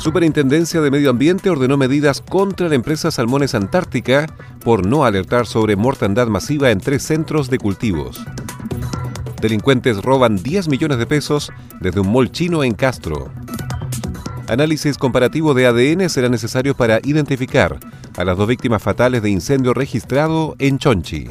Superintendencia 0.00 0.80
de 0.80 0.90
Medio 0.90 1.10
Ambiente 1.10 1.50
ordenó 1.50 1.76
medidas 1.76 2.22
contra 2.22 2.70
la 2.70 2.74
empresa 2.74 3.10
Salmones 3.10 3.54
Antártica 3.54 4.34
por 4.64 4.86
no 4.86 5.04
alertar 5.04 5.46
sobre 5.46 5.76
mortandad 5.76 6.26
masiva 6.26 6.70
en 6.70 6.80
tres 6.80 7.02
centros 7.02 7.50
de 7.50 7.58
cultivos. 7.58 8.24
Delincuentes 9.42 10.00
roban 10.00 10.42
10 10.42 10.68
millones 10.68 10.96
de 10.96 11.04
pesos 11.04 11.52
desde 11.82 12.00
un 12.00 12.10
mall 12.10 12.32
chino 12.32 12.64
en 12.64 12.72
Castro. 12.72 13.30
Análisis 14.48 14.96
comparativo 14.96 15.52
de 15.52 15.66
ADN 15.66 16.08
será 16.08 16.30
necesario 16.30 16.74
para 16.74 17.00
identificar 17.04 17.78
a 18.16 18.24
las 18.24 18.38
dos 18.38 18.48
víctimas 18.48 18.82
fatales 18.82 19.20
de 19.20 19.28
incendio 19.28 19.74
registrado 19.74 20.56
en 20.58 20.78
Chonchi. 20.78 21.30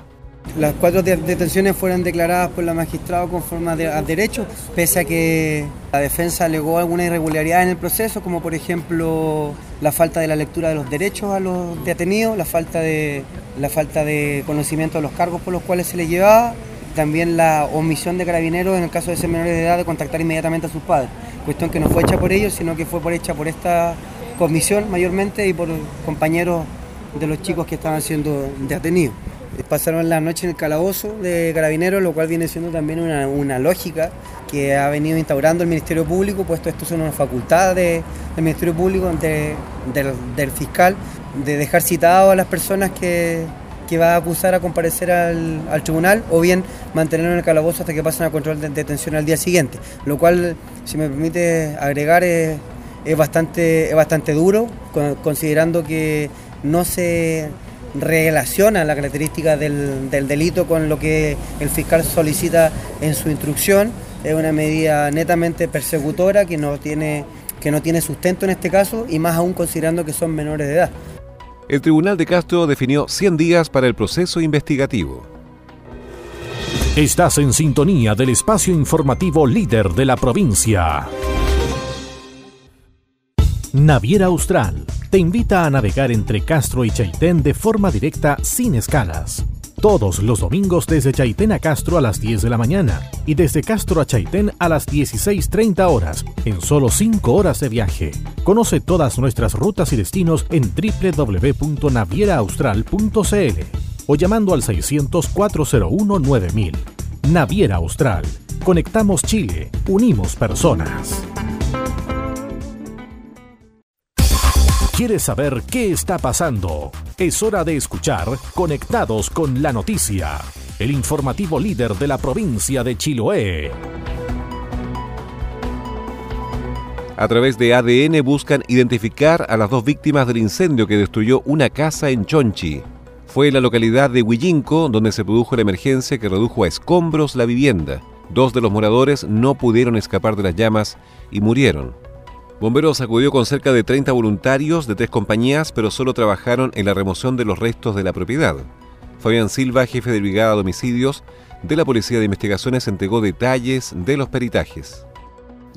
Las 0.56 0.74
cuatro 0.74 1.04
detenciones 1.04 1.76
fueron 1.76 2.04
declaradas 2.04 2.50
por 2.50 2.64
la 2.64 2.74
magistrada 2.74 3.28
conforme 3.28 3.70
a 3.70 4.02
derecho, 4.02 4.48
pese 4.76 5.02
a 5.02 5.04
que 5.06 5.66
la 5.92 6.00
defensa 6.00 6.46
alegó 6.46 6.80
alguna 6.80 7.06
irregularidad 7.06 7.62
en 7.62 7.70
el 7.70 7.78
proceso, 7.78 8.22
como 8.22 8.42
por 8.42 8.56
ejemplo 8.56 9.54
la 9.82 9.92
falta 9.92 10.20
de 10.20 10.28
la 10.28 10.36
lectura 10.36 10.70
de 10.70 10.76
los 10.76 10.90
derechos 10.90 11.32
a 11.32 11.40
los 11.40 11.86
detenidos, 11.86 12.36
la 12.36 12.46
falta 12.46 12.80
de, 12.80 13.24
la 13.60 13.70
falta 13.70 14.04
de 14.04 14.44
conocimiento 14.48 14.98
de 14.98 15.04
los 15.04 15.12
cargos 15.12 15.42
por 15.42 15.54
los 15.54 15.62
cuales 15.62 15.86
se 15.86 15.98
les 15.98 16.10
llevaba, 16.10 16.56
también 16.96 17.38
la 17.38 17.66
omisión 17.72 18.18
de 18.18 18.26
carabineros 18.26 18.76
en 18.78 18.84
el 18.84 18.90
caso 18.90 19.12
de 19.12 19.18
ser 19.18 19.30
menores 19.30 19.54
de 19.54 19.64
edad 19.64 19.78
de 19.78 19.86
contactar 19.86 20.20
inmediatamente 20.22 20.66
a 20.66 20.70
sus 20.72 20.82
padres, 20.82 21.10
cuestión 21.46 21.70
que 21.70 21.80
no 21.80 21.88
fue 21.88 22.02
hecha 22.02 22.20
por 22.20 22.32
ellos, 22.32 22.54
sino 22.54 22.76
que 22.76 22.88
fue 22.88 23.00
hecha 23.14 23.36
por 23.36 23.48
esta 23.48 23.94
comisión 24.40 24.90
mayormente 24.90 25.48
y 25.48 25.54
por 25.54 25.68
compañeros 26.04 26.64
de 27.20 27.28
los 27.28 27.44
chicos 27.44 27.68
que 27.68 27.76
estaban 27.76 28.02
siendo 28.02 28.50
detenidos 28.68 29.14
pasaron 29.64 30.10
la 30.10 30.22
noche 30.22 30.46
en 30.46 30.52
el 30.52 30.56
calabozo 30.56 31.16
de 31.22 31.52
carabineros, 31.54 32.02
lo 32.02 32.14
cual 32.14 32.28
viene 32.28 32.48
siendo 32.48 32.70
también 32.72 33.00
una, 33.00 33.60
lógica 33.60 34.12
que 34.50 34.76
ha 34.76 34.90
venido 34.90 35.18
instaurando 35.18 35.64
el 35.64 35.70
Ministerio 35.70 36.06
Público, 36.06 36.44
puesto 36.44 36.70
esto 36.70 36.86
es 36.86 36.92
una 36.92 37.12
facultad 37.12 37.76
del 37.76 38.04
Ministerio 38.38 38.74
Público, 38.74 39.12
del, 39.12 40.52
fiscal, 40.52 40.96
de 41.44 41.58
dejar 41.58 41.82
citado 41.82 42.32
a 42.32 42.36
las 42.36 42.46
personas 42.46 42.92
que, 42.92 43.46
va 44.00 44.14
a 44.14 44.18
acusar 44.18 44.54
a 44.54 44.60
comparecer 44.60 45.12
al, 45.12 45.82
tribunal 45.84 46.24
o 46.30 46.42
bien 46.42 46.64
mantenerlo 46.94 47.32
en 47.32 47.40
el 47.40 47.46
calabozo 47.46 47.84
hasta 47.84 47.94
que 47.94 48.04
pasen 48.04 48.26
a 48.26 48.32
control 48.32 48.60
de 48.60 48.70
detención 48.70 49.16
al 49.16 49.26
día 49.26 49.38
siguiente, 49.38 49.80
lo 50.06 50.18
cual, 50.18 50.56
si 50.86 50.98
me 50.98 51.08
permite 51.08 51.76
agregar, 51.80 52.24
es, 52.24 52.60
bastante, 53.16 53.90
es 53.90 53.96
bastante 53.96 54.34
duro, 54.34 54.68
considerando 55.24 55.84
que 55.84 56.30
no 56.64 56.84
se 56.86 57.50
relaciona 57.96 58.84
la 58.84 58.96
característica 58.96 59.58
del, 59.58 60.10
delito 60.10 60.68
con 60.68 60.90
lo 60.90 61.00
que 61.00 61.38
el 61.60 61.70
fiscal 61.70 62.04
solicita 62.04 62.72
en 63.02 63.16
su 63.16 63.30
instrucción. 63.30 63.92
Es 64.24 64.34
una 64.34 64.52
medida 64.52 65.10
netamente 65.12 65.68
persecutora 65.68 66.46
que 66.46 66.58
no 66.58 66.80
tiene, 66.80 67.26
que 67.60 67.72
no 67.72 67.82
tiene 67.82 68.02
sustento 68.02 68.46
en 68.46 68.52
este 68.52 68.70
caso 68.70 69.06
y 69.08 69.20
más 69.20 69.36
aún 69.36 69.54
considerando 69.54 70.06
que 70.06 70.14
son 70.14 70.32
menores 70.32 70.68
de 70.68 70.74
edad. 70.74 70.90
El 71.70 71.82
Tribunal 71.82 72.18
de 72.18 72.26
Castro 72.26 72.66
definió 72.66 73.08
100 73.08 73.38
días 73.38 73.70
para 73.70 73.88
el 73.88 73.96
proceso 73.96 74.40
investigativo. 74.40 75.28
Estás 76.96 77.38
en 77.38 77.54
sintonía 77.54 78.16
del 78.16 78.30
espacio 78.30 78.74
informativo 78.74 79.46
líder 79.46 79.90
de 79.90 80.06
la 80.06 80.16
provincia. 80.16 81.08
Naviera 83.74 84.26
Austral 84.28 84.88
te 85.10 85.18
invita 85.18 85.66
a 85.66 85.70
navegar 85.70 86.12
entre 86.12 86.42
Castro 86.42 86.84
y 86.84 86.92
Chaitén 86.92 87.42
de 87.42 87.54
forma 87.54 87.92
directa 87.92 88.38
sin 88.42 88.76
escalas. 88.76 89.46
Todos 89.82 90.22
los 90.24 90.40
domingos 90.40 90.88
desde 90.88 91.14
Chaitén 91.14 91.52
a 91.52 91.60
Castro 91.60 91.98
a 91.98 92.02
las 92.02 92.20
10 92.20 92.42
de 92.42 92.50
la 92.50 92.58
mañana 92.58 93.10
y 93.26 93.36
desde 93.36 93.62
Castro 93.62 94.02
a 94.02 94.06
Chaitén 94.06 94.52
a 94.60 94.68
las 94.68 94.88
16.30 94.88 95.88
horas 95.88 96.26
en 96.46 96.62
solo 96.62 96.90
5 96.90 97.32
horas 97.32 97.60
de 97.60 97.70
viaje. 97.70 98.12
Conoce 98.44 98.80
todas 98.80 99.20
nuestras 99.20 99.54
rutas 99.54 99.94
y 99.94 99.96
destinos 99.96 100.48
en 100.50 100.74
www.navieraaustral.cl 100.74 103.62
o 104.08 104.16
llamando 104.16 104.54
al 104.54 104.64
600 104.64 105.28
401 105.28 106.20
9000. 106.20 106.72
Naviera 107.30 107.76
Austral. 107.76 108.26
Conectamos 108.64 109.22
Chile, 109.22 109.70
unimos 109.88 110.36
personas. 110.36 111.22
¿Quieres 114.98 115.22
saber 115.22 115.62
qué 115.70 115.92
está 115.92 116.18
pasando? 116.18 116.92
Es 117.20 117.44
hora 117.44 117.64
de 117.64 117.78
escuchar 117.78 118.30
Conectados 118.56 119.30
con 119.30 119.62
la 119.62 119.72
Noticia. 119.72 120.40
el 120.80 120.90
informativo 120.90 121.60
líder 121.60 121.94
de 121.94 122.08
la 122.08 122.18
provincia 122.18 122.84
de 122.84 122.98
Chiloé. 122.98 123.72
A 127.16 127.28
través 127.28 127.60
de 127.60 127.76
ADN 127.76 128.24
buscan 128.26 128.64
identificar 128.68 129.46
a 129.48 129.56
las 129.56 129.70
dos 129.70 129.84
víctimas 129.84 130.26
del 130.26 130.38
incendio 130.38 130.88
que 130.88 130.98
destruyó 130.98 131.44
una 131.46 131.70
casa 131.70 132.10
en 132.10 132.26
Chonchi. 132.26 132.82
Fue 133.28 133.52
la 133.52 133.62
localidad 133.62 134.10
de 134.10 134.24
Huillinco 134.24 134.90
donde 134.90 135.12
se 135.12 135.24
produjo 135.24 135.56
la 135.56 135.62
emergencia 135.62 136.18
que 136.18 136.28
redujo 136.28 136.64
a 136.64 136.68
escombros 136.68 137.36
la 137.36 137.46
vivienda. 137.46 138.02
Dos 138.32 138.52
de 138.52 138.62
los 138.62 138.72
moradores 138.72 139.26
no 139.26 139.54
pudieron 139.54 139.96
escapar 139.96 140.36
de 140.36 140.42
las 140.42 140.56
llamas 140.56 140.98
y 141.30 141.40
murieron. 141.40 142.07
Bomberos 142.60 143.02
acudió 143.02 143.32
con 143.32 143.46
cerca 143.46 143.72
de 143.72 143.84
30 143.84 144.12
voluntarios 144.12 144.88
de 144.88 144.96
tres 144.96 145.10
compañías, 145.10 145.72
pero 145.72 145.92
solo 145.92 146.14
trabajaron 146.14 146.72
en 146.76 146.86
la 146.86 146.94
remoción 146.94 147.38
de 147.38 147.46
los 147.46 147.60
restos 147.60 147.96
de 147.96 148.04
la 148.04 148.14
propiedad. 148.14 148.56
Fabián 149.20 149.50
Silva, 149.50 149.86
jefe 149.86 150.12
de 150.12 150.20
brigada 150.20 150.54
de 150.54 150.62
homicidios 150.62 151.24
de 151.64 151.76
la 151.76 151.86
Policía 151.86 152.20
de 152.20 152.26
Investigaciones, 152.26 152.88
entregó 152.88 153.22
detalles 153.22 153.94
de 153.96 154.18
los 154.18 154.30
peritajes 154.30 155.07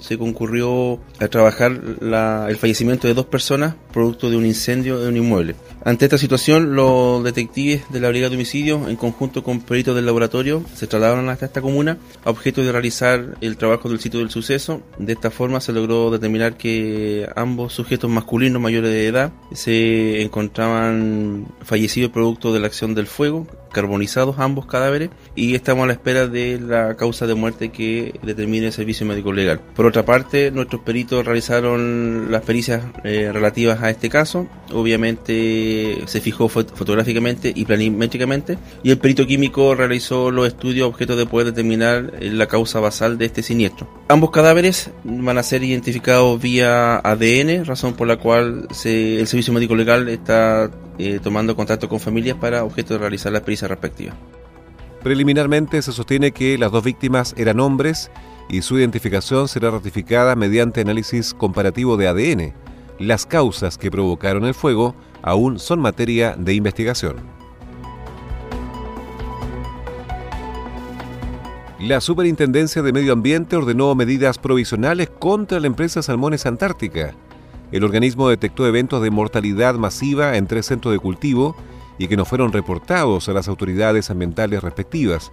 se 0.00 0.18
concurrió 0.18 0.98
a 1.20 1.28
trabajar 1.28 1.72
el 1.72 2.56
fallecimiento 2.56 3.06
de 3.06 3.14
dos 3.14 3.26
personas 3.26 3.74
producto 3.92 4.30
de 4.30 4.36
un 4.36 4.46
incendio 4.46 4.98
de 4.98 5.08
un 5.08 5.16
inmueble. 5.16 5.54
Ante 5.84 6.04
esta 6.04 6.18
situación, 6.18 6.74
los 6.76 7.24
detectives 7.24 7.82
de 7.90 8.00
la 8.00 8.08
Brigada 8.10 8.30
de 8.30 8.36
Homicidios, 8.36 8.88
en 8.88 8.96
conjunto 8.96 9.42
con 9.42 9.60
peritos 9.60 9.96
del 9.96 10.06
laboratorio, 10.06 10.62
se 10.74 10.86
trasladaron 10.86 11.28
hasta 11.30 11.46
esta 11.46 11.62
comuna 11.62 11.96
a 12.24 12.30
objeto 12.30 12.62
de 12.62 12.70
realizar 12.70 13.36
el 13.40 13.56
trabajo 13.56 13.88
del 13.88 13.98
sitio 13.98 14.20
del 14.20 14.30
suceso. 14.30 14.82
De 14.98 15.14
esta 15.14 15.30
forma 15.30 15.60
se 15.60 15.72
logró 15.72 16.10
determinar 16.10 16.56
que 16.56 17.26
ambos 17.34 17.72
sujetos 17.72 18.10
masculinos 18.10 18.60
mayores 18.60 18.90
de 18.90 19.06
edad 19.06 19.32
se 19.52 20.22
encontraban 20.22 21.46
fallecidos 21.62 22.10
producto 22.10 22.52
de 22.52 22.60
la 22.60 22.66
acción 22.66 22.94
del 22.94 23.06
fuego, 23.06 23.46
carbonizados 23.72 24.38
ambos 24.38 24.66
cadáveres, 24.66 25.10
y 25.34 25.54
estamos 25.54 25.84
a 25.84 25.86
la 25.86 25.92
espera 25.94 26.26
de 26.26 26.60
la 26.60 26.96
causa 26.96 27.26
de 27.26 27.34
muerte 27.34 27.70
que 27.70 28.18
determine 28.22 28.66
el 28.66 28.72
servicio 28.72 29.06
médico 29.06 29.32
legal. 29.32 29.60
Por 29.74 29.86
otra 29.90 30.04
parte, 30.04 30.50
nuestros 30.50 30.82
peritos 30.82 31.24
realizaron 31.24 32.30
las 32.30 32.42
pericias 32.42 32.82
eh, 33.04 33.30
relativas 33.32 33.82
a 33.82 33.90
este 33.90 34.08
caso. 34.08 34.46
Obviamente 34.72 36.02
se 36.06 36.20
fijó 36.20 36.48
fotográficamente 36.48 37.52
y 37.54 37.64
planimétricamente. 37.64 38.58
Y 38.82 38.90
el 38.90 38.98
perito 38.98 39.26
químico 39.26 39.74
realizó 39.74 40.30
los 40.30 40.48
estudios 40.48 40.88
objeto 40.88 41.16
de 41.16 41.26
poder 41.26 41.48
determinar 41.48 42.14
eh, 42.20 42.30
la 42.30 42.46
causa 42.46 42.80
basal 42.80 43.18
de 43.18 43.26
este 43.26 43.42
siniestro. 43.42 43.88
Ambos 44.08 44.30
cadáveres 44.30 44.90
van 45.04 45.38
a 45.38 45.42
ser 45.42 45.62
identificados 45.62 46.40
vía 46.40 46.96
ADN, 46.96 47.64
razón 47.64 47.94
por 47.94 48.08
la 48.08 48.16
cual 48.16 48.68
el 48.70 49.26
servicio 49.26 49.52
médico 49.52 49.76
legal 49.76 50.08
está 50.08 50.70
eh, 50.98 51.20
tomando 51.22 51.56
contacto 51.56 51.88
con 51.88 52.00
familias 52.00 52.36
para 52.40 52.64
objeto 52.64 52.94
de 52.94 53.00
realizar 53.00 53.32
la 53.32 53.44
pericia 53.44 53.68
respectiva. 53.68 54.14
Preliminarmente 55.02 55.80
se 55.80 55.92
sostiene 55.92 56.32
que 56.32 56.58
las 56.58 56.70
dos 56.70 56.84
víctimas 56.84 57.34
eran 57.38 57.58
hombres 57.60 58.10
y 58.50 58.62
su 58.62 58.78
identificación 58.78 59.48
será 59.48 59.70
ratificada 59.70 60.34
mediante 60.34 60.80
análisis 60.80 61.34
comparativo 61.34 61.96
de 61.96 62.08
ADN. 62.08 62.54
Las 62.98 63.24
causas 63.24 63.78
que 63.78 63.90
provocaron 63.90 64.44
el 64.44 64.54
fuego 64.54 64.94
aún 65.22 65.58
son 65.58 65.80
materia 65.80 66.34
de 66.36 66.54
investigación. 66.54 67.16
La 71.78 72.00
Superintendencia 72.00 72.82
de 72.82 72.92
Medio 72.92 73.12
Ambiente 73.12 73.56
ordenó 73.56 73.94
medidas 73.94 74.36
provisionales 74.36 75.08
contra 75.08 75.60
la 75.60 75.66
empresa 75.66 76.02
Salmones 76.02 76.44
Antártica. 76.44 77.14
El 77.72 77.84
organismo 77.84 78.28
detectó 78.28 78.66
eventos 78.66 79.02
de 79.02 79.10
mortalidad 79.10 79.76
masiva 79.76 80.36
en 80.36 80.46
tres 80.46 80.66
centros 80.66 80.92
de 80.92 80.98
cultivo 80.98 81.56
y 81.98 82.08
que 82.08 82.16
no 82.16 82.24
fueron 82.24 82.52
reportados 82.52 83.28
a 83.28 83.32
las 83.32 83.48
autoridades 83.48 84.10
ambientales 84.10 84.62
respectivas. 84.62 85.32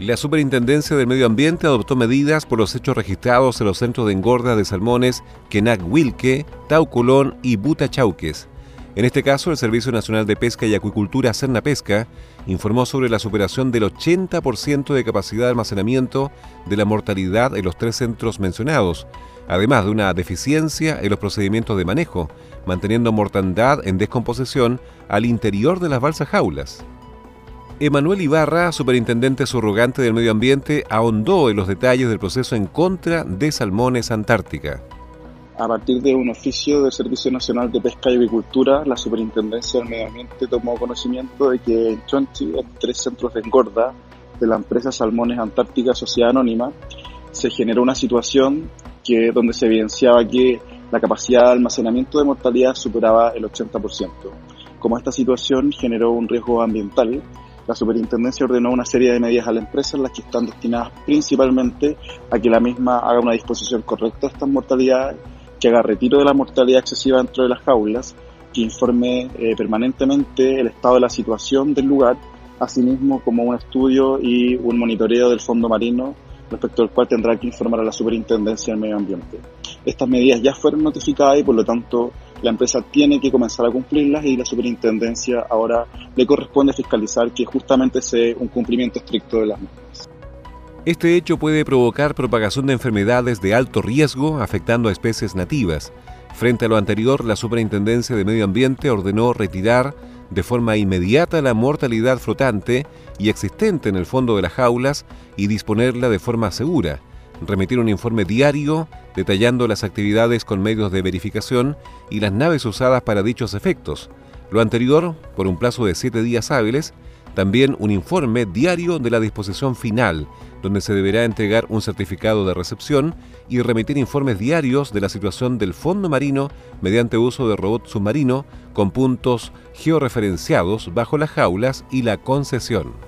La 0.00 0.16
Superintendencia 0.16 0.94
del 0.94 1.08
Medio 1.08 1.26
Ambiente 1.26 1.66
adoptó 1.66 1.96
medidas 1.96 2.46
por 2.46 2.60
los 2.60 2.72
hechos 2.76 2.96
registrados 2.96 3.60
en 3.60 3.66
los 3.66 3.78
centros 3.78 4.06
de 4.06 4.12
engorda 4.12 4.54
de 4.54 4.64
salmones 4.64 5.24
Kenak 5.48 5.80
Wilke, 5.84 6.46
Taucolón 6.68 7.36
y 7.42 7.56
Butachauques. 7.56 8.46
En 8.94 9.04
este 9.04 9.24
caso, 9.24 9.50
el 9.50 9.56
Servicio 9.56 9.90
Nacional 9.90 10.24
de 10.24 10.36
Pesca 10.36 10.66
y 10.66 10.74
Acuicultura 10.76 11.34
Cerna 11.34 11.62
Pesca 11.62 12.06
informó 12.46 12.86
sobre 12.86 13.08
la 13.08 13.18
superación 13.18 13.72
del 13.72 13.92
80% 13.92 14.94
de 14.94 15.04
capacidad 15.04 15.46
de 15.46 15.50
almacenamiento 15.50 16.30
de 16.66 16.76
la 16.76 16.84
mortalidad 16.84 17.56
en 17.56 17.64
los 17.64 17.76
tres 17.76 17.96
centros 17.96 18.38
mencionados, 18.38 19.08
además 19.48 19.84
de 19.84 19.90
una 19.90 20.14
deficiencia 20.14 21.00
en 21.02 21.10
los 21.10 21.18
procedimientos 21.18 21.76
de 21.76 21.84
manejo, 21.84 22.30
manteniendo 22.66 23.10
mortandad 23.10 23.84
en 23.84 23.98
descomposición 23.98 24.80
al 25.08 25.26
interior 25.26 25.80
de 25.80 25.88
las 25.88 26.00
balsas 26.00 26.28
jaulas. 26.28 26.84
Emanuel 27.80 28.20
Ibarra, 28.20 28.72
superintendente 28.72 29.46
subrogante 29.46 30.02
del 30.02 30.12
medio 30.12 30.32
ambiente, 30.32 30.82
ahondó 30.90 31.48
en 31.48 31.54
los 31.54 31.68
detalles 31.68 32.08
del 32.08 32.18
proceso 32.18 32.56
en 32.56 32.66
contra 32.66 33.22
de 33.22 33.52
Salmones 33.52 34.10
Antártica. 34.10 34.82
A 35.56 35.68
partir 35.68 36.02
de 36.02 36.12
un 36.12 36.28
oficio 36.28 36.82
del 36.82 36.90
Servicio 36.90 37.30
Nacional 37.30 37.70
de 37.70 37.80
Pesca 37.80 38.10
y 38.10 38.16
Agricultura, 38.16 38.84
la 38.84 38.96
Superintendencia 38.96 39.78
del 39.78 39.88
Medio 39.88 40.08
Ambiente 40.08 40.48
tomó 40.48 40.74
conocimiento 40.74 41.50
de 41.50 41.60
que 41.60 41.90
en 41.90 42.04
Chonchi, 42.04 42.46
en 42.46 42.66
tres 42.80 42.98
centros 42.98 43.32
de 43.34 43.42
engorda 43.44 43.94
de 44.40 44.46
la 44.48 44.56
empresa 44.56 44.90
Salmones 44.90 45.38
Antártica 45.38 45.94
Sociedad 45.94 46.30
Anónima, 46.30 46.72
se 47.30 47.48
generó 47.48 47.82
una 47.82 47.94
situación 47.94 48.68
que, 49.04 49.30
donde 49.30 49.52
se 49.52 49.66
evidenciaba 49.66 50.26
que 50.26 50.60
la 50.90 50.98
capacidad 50.98 51.44
de 51.44 51.52
almacenamiento 51.52 52.18
de 52.18 52.24
mortalidad 52.24 52.74
superaba 52.74 53.30
el 53.36 53.44
80%. 53.44 54.10
Como 54.80 54.98
esta 54.98 55.12
situación 55.12 55.70
generó 55.70 56.10
un 56.10 56.28
riesgo 56.28 56.60
ambiental, 56.60 57.22
la 57.68 57.74
superintendencia 57.74 58.46
ordenó 58.46 58.70
una 58.70 58.86
serie 58.86 59.12
de 59.12 59.20
medidas 59.20 59.46
a 59.46 59.52
la 59.52 59.60
empresa 59.60 59.98
en 59.98 60.02
las 60.04 60.12
que 60.12 60.22
están 60.22 60.46
destinadas 60.46 60.90
principalmente 61.04 61.98
a 62.30 62.38
que 62.38 62.48
la 62.48 62.60
misma 62.60 62.98
haga 63.00 63.20
una 63.20 63.32
disposición 63.32 63.82
correcta 63.82 64.26
de 64.26 64.32
estas 64.32 64.48
mortalidades, 64.48 65.18
que 65.60 65.68
haga 65.68 65.82
retiro 65.82 66.18
de 66.18 66.24
la 66.24 66.32
mortalidad 66.32 66.80
excesiva 66.80 67.18
dentro 67.18 67.42
de 67.42 67.50
las 67.50 67.60
jaulas, 67.60 68.16
que 68.54 68.62
informe 68.62 69.28
eh, 69.38 69.54
permanentemente 69.54 70.58
el 70.58 70.68
estado 70.68 70.94
de 70.94 71.00
la 71.02 71.10
situación 71.10 71.74
del 71.74 71.84
lugar, 71.84 72.16
asimismo 72.58 73.20
como 73.22 73.42
un 73.42 73.54
estudio 73.54 74.18
y 74.18 74.56
un 74.56 74.78
monitoreo 74.78 75.28
del 75.28 75.40
fondo 75.40 75.68
marino 75.68 76.14
respecto 76.50 76.82
al 76.82 76.90
cual 76.90 77.06
tendrá 77.06 77.38
que 77.38 77.48
informar 77.48 77.80
a 77.80 77.84
la 77.84 77.92
Superintendencia 77.92 78.72
del 78.72 78.80
Medio 78.80 78.96
Ambiente. 78.96 79.38
Estas 79.84 80.08
medidas 80.08 80.42
ya 80.42 80.54
fueron 80.54 80.82
notificadas 80.82 81.38
y 81.38 81.42
por 81.42 81.54
lo 81.54 81.64
tanto 81.64 82.12
la 82.42 82.50
empresa 82.50 82.82
tiene 82.82 83.20
que 83.20 83.30
comenzar 83.30 83.66
a 83.66 83.70
cumplirlas 83.70 84.24
y 84.24 84.36
la 84.36 84.44
superintendencia 84.44 85.46
ahora 85.50 85.86
le 86.14 86.26
corresponde 86.26 86.72
fiscalizar 86.72 87.32
que 87.32 87.44
justamente 87.44 88.00
sea 88.02 88.34
un 88.38 88.48
cumplimiento 88.48 88.98
estricto 88.98 89.38
de 89.38 89.46
las 89.46 89.60
normas. 89.60 90.08
Este 90.84 91.16
hecho 91.16 91.36
puede 91.36 91.64
provocar 91.64 92.14
propagación 92.14 92.66
de 92.66 92.72
enfermedades 92.72 93.40
de 93.40 93.54
alto 93.54 93.82
riesgo 93.82 94.40
afectando 94.40 94.88
a 94.88 94.92
especies 94.92 95.34
nativas. 95.34 95.92
Frente 96.34 96.66
a 96.66 96.68
lo 96.68 96.76
anterior, 96.76 97.24
la 97.24 97.36
Superintendencia 97.36 98.14
de 98.14 98.24
Medio 98.24 98.44
Ambiente 98.44 98.90
ordenó 98.90 99.32
retirar 99.32 99.94
de 100.30 100.42
forma 100.42 100.76
inmediata 100.76 101.42
la 101.42 101.52
mortalidad 101.52 102.18
flotante 102.18 102.86
y 103.18 103.28
existente 103.28 103.88
en 103.88 103.96
el 103.96 104.06
fondo 104.06 104.36
de 104.36 104.42
las 104.42 104.52
jaulas 104.52 105.04
y 105.36 105.46
disponerla 105.46 106.08
de 106.08 106.18
forma 106.18 106.50
segura, 106.52 107.00
remitir 107.46 107.78
un 107.78 107.88
informe 107.88 108.24
diario 108.24 108.88
detallando 109.14 109.66
las 109.68 109.84
actividades 109.84 110.44
con 110.44 110.62
medios 110.62 110.92
de 110.92 111.02
verificación 111.02 111.76
y 112.10 112.20
las 112.20 112.32
naves 112.32 112.64
usadas 112.64 113.02
para 113.02 113.22
dichos 113.22 113.54
efectos. 113.54 114.10
Lo 114.50 114.60
anterior, 114.60 115.14
por 115.36 115.46
un 115.46 115.58
plazo 115.58 115.84
de 115.84 115.94
siete 115.94 116.22
días 116.22 116.50
hábiles, 116.50 116.94
también 117.34 117.76
un 117.78 117.90
informe 117.90 118.46
diario 118.46 118.98
de 118.98 119.10
la 119.10 119.20
disposición 119.20 119.76
final, 119.76 120.26
donde 120.62 120.80
se 120.80 120.92
deberá 120.92 121.24
entregar 121.24 121.66
un 121.68 121.82
certificado 121.82 122.46
de 122.46 122.54
recepción 122.54 123.14
y 123.48 123.60
remitir 123.60 123.96
informes 123.96 124.38
diarios 124.38 124.92
de 124.92 125.00
la 125.00 125.08
situación 125.08 125.58
del 125.58 125.74
fondo 125.74 126.08
marino 126.08 126.48
mediante 126.80 127.16
uso 127.16 127.48
de 127.48 127.56
robot 127.56 127.86
submarino 127.86 128.44
con 128.72 128.90
puntos 128.90 129.52
georreferenciados 129.74 130.92
bajo 130.94 131.16
las 131.16 131.30
jaulas 131.30 131.84
y 131.90 132.02
la 132.02 132.16
concesión. 132.16 133.07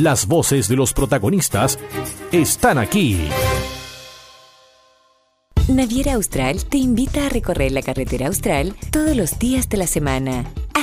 Las 0.00 0.26
voces 0.26 0.68
de 0.68 0.76
los 0.76 0.92
protagonistas 0.92 1.78
están 2.30 2.76
aquí. 2.76 3.18
Naviera 5.68 6.14
Austral 6.14 6.66
te 6.66 6.76
invita 6.76 7.24
a 7.24 7.28
recorrer 7.30 7.72
la 7.72 7.80
carretera 7.80 8.26
austral 8.26 8.76
todos 8.90 9.16
los 9.16 9.38
días 9.38 9.70
de 9.70 9.78
la 9.78 9.86
semana. 9.86 10.44